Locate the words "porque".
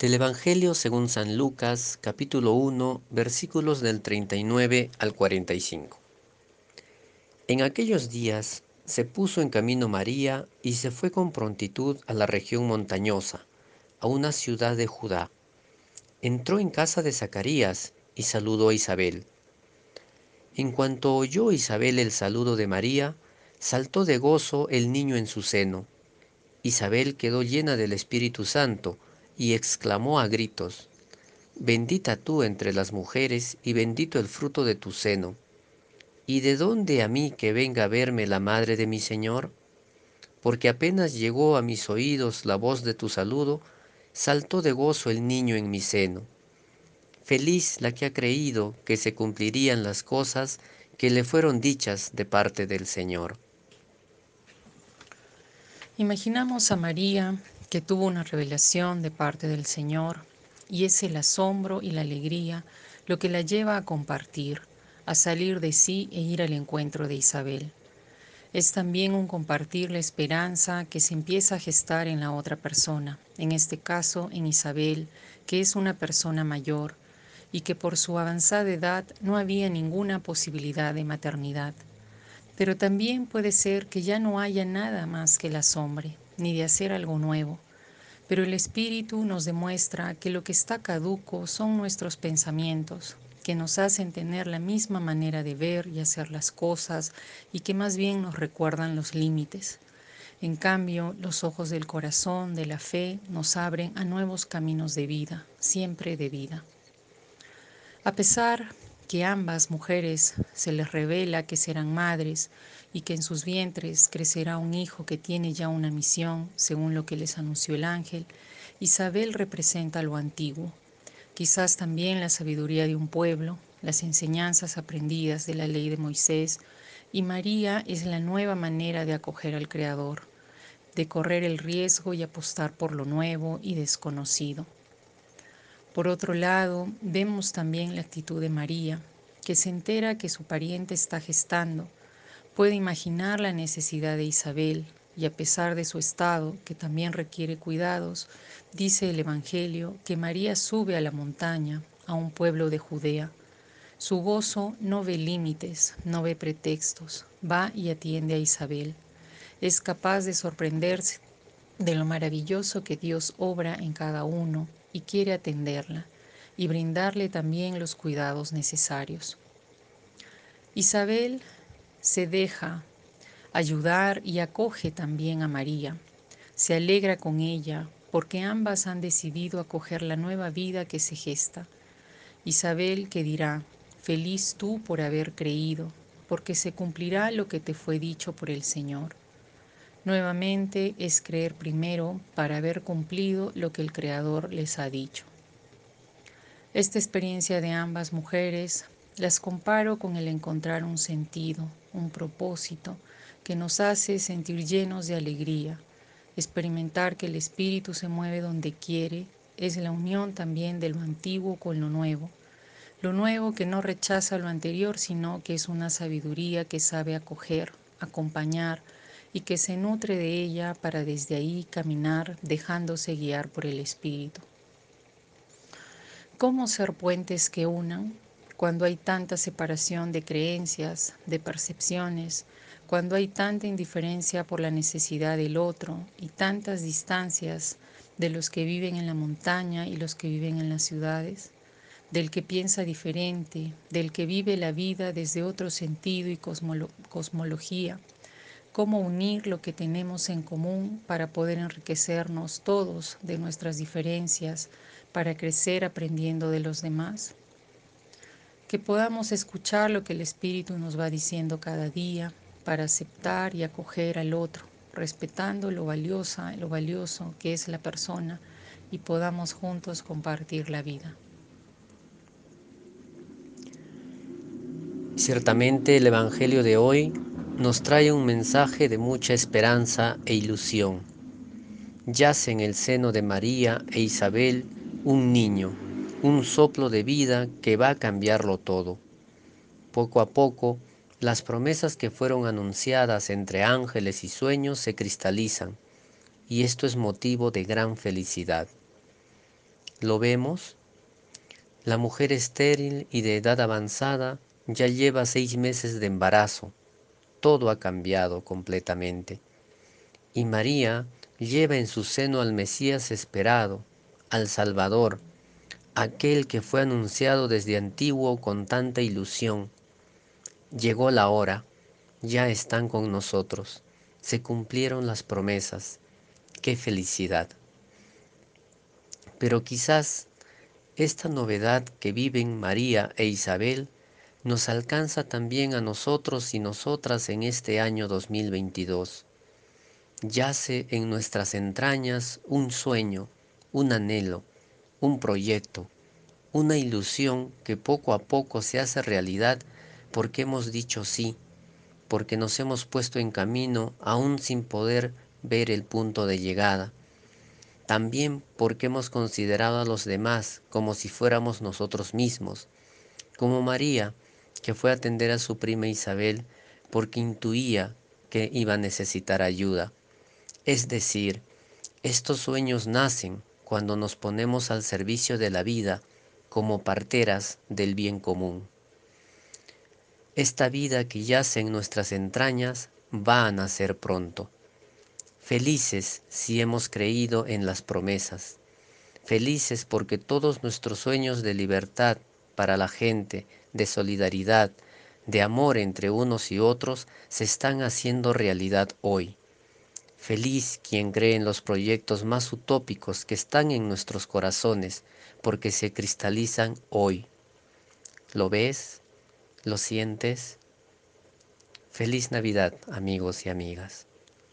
40.42-40.68, 178.10-178.42, 186.28-186.54, 350.12-350.42, 352.06-352.36, 358.56-358.86, 366.90-367.20, 389.84-390.16, 405.42-405.70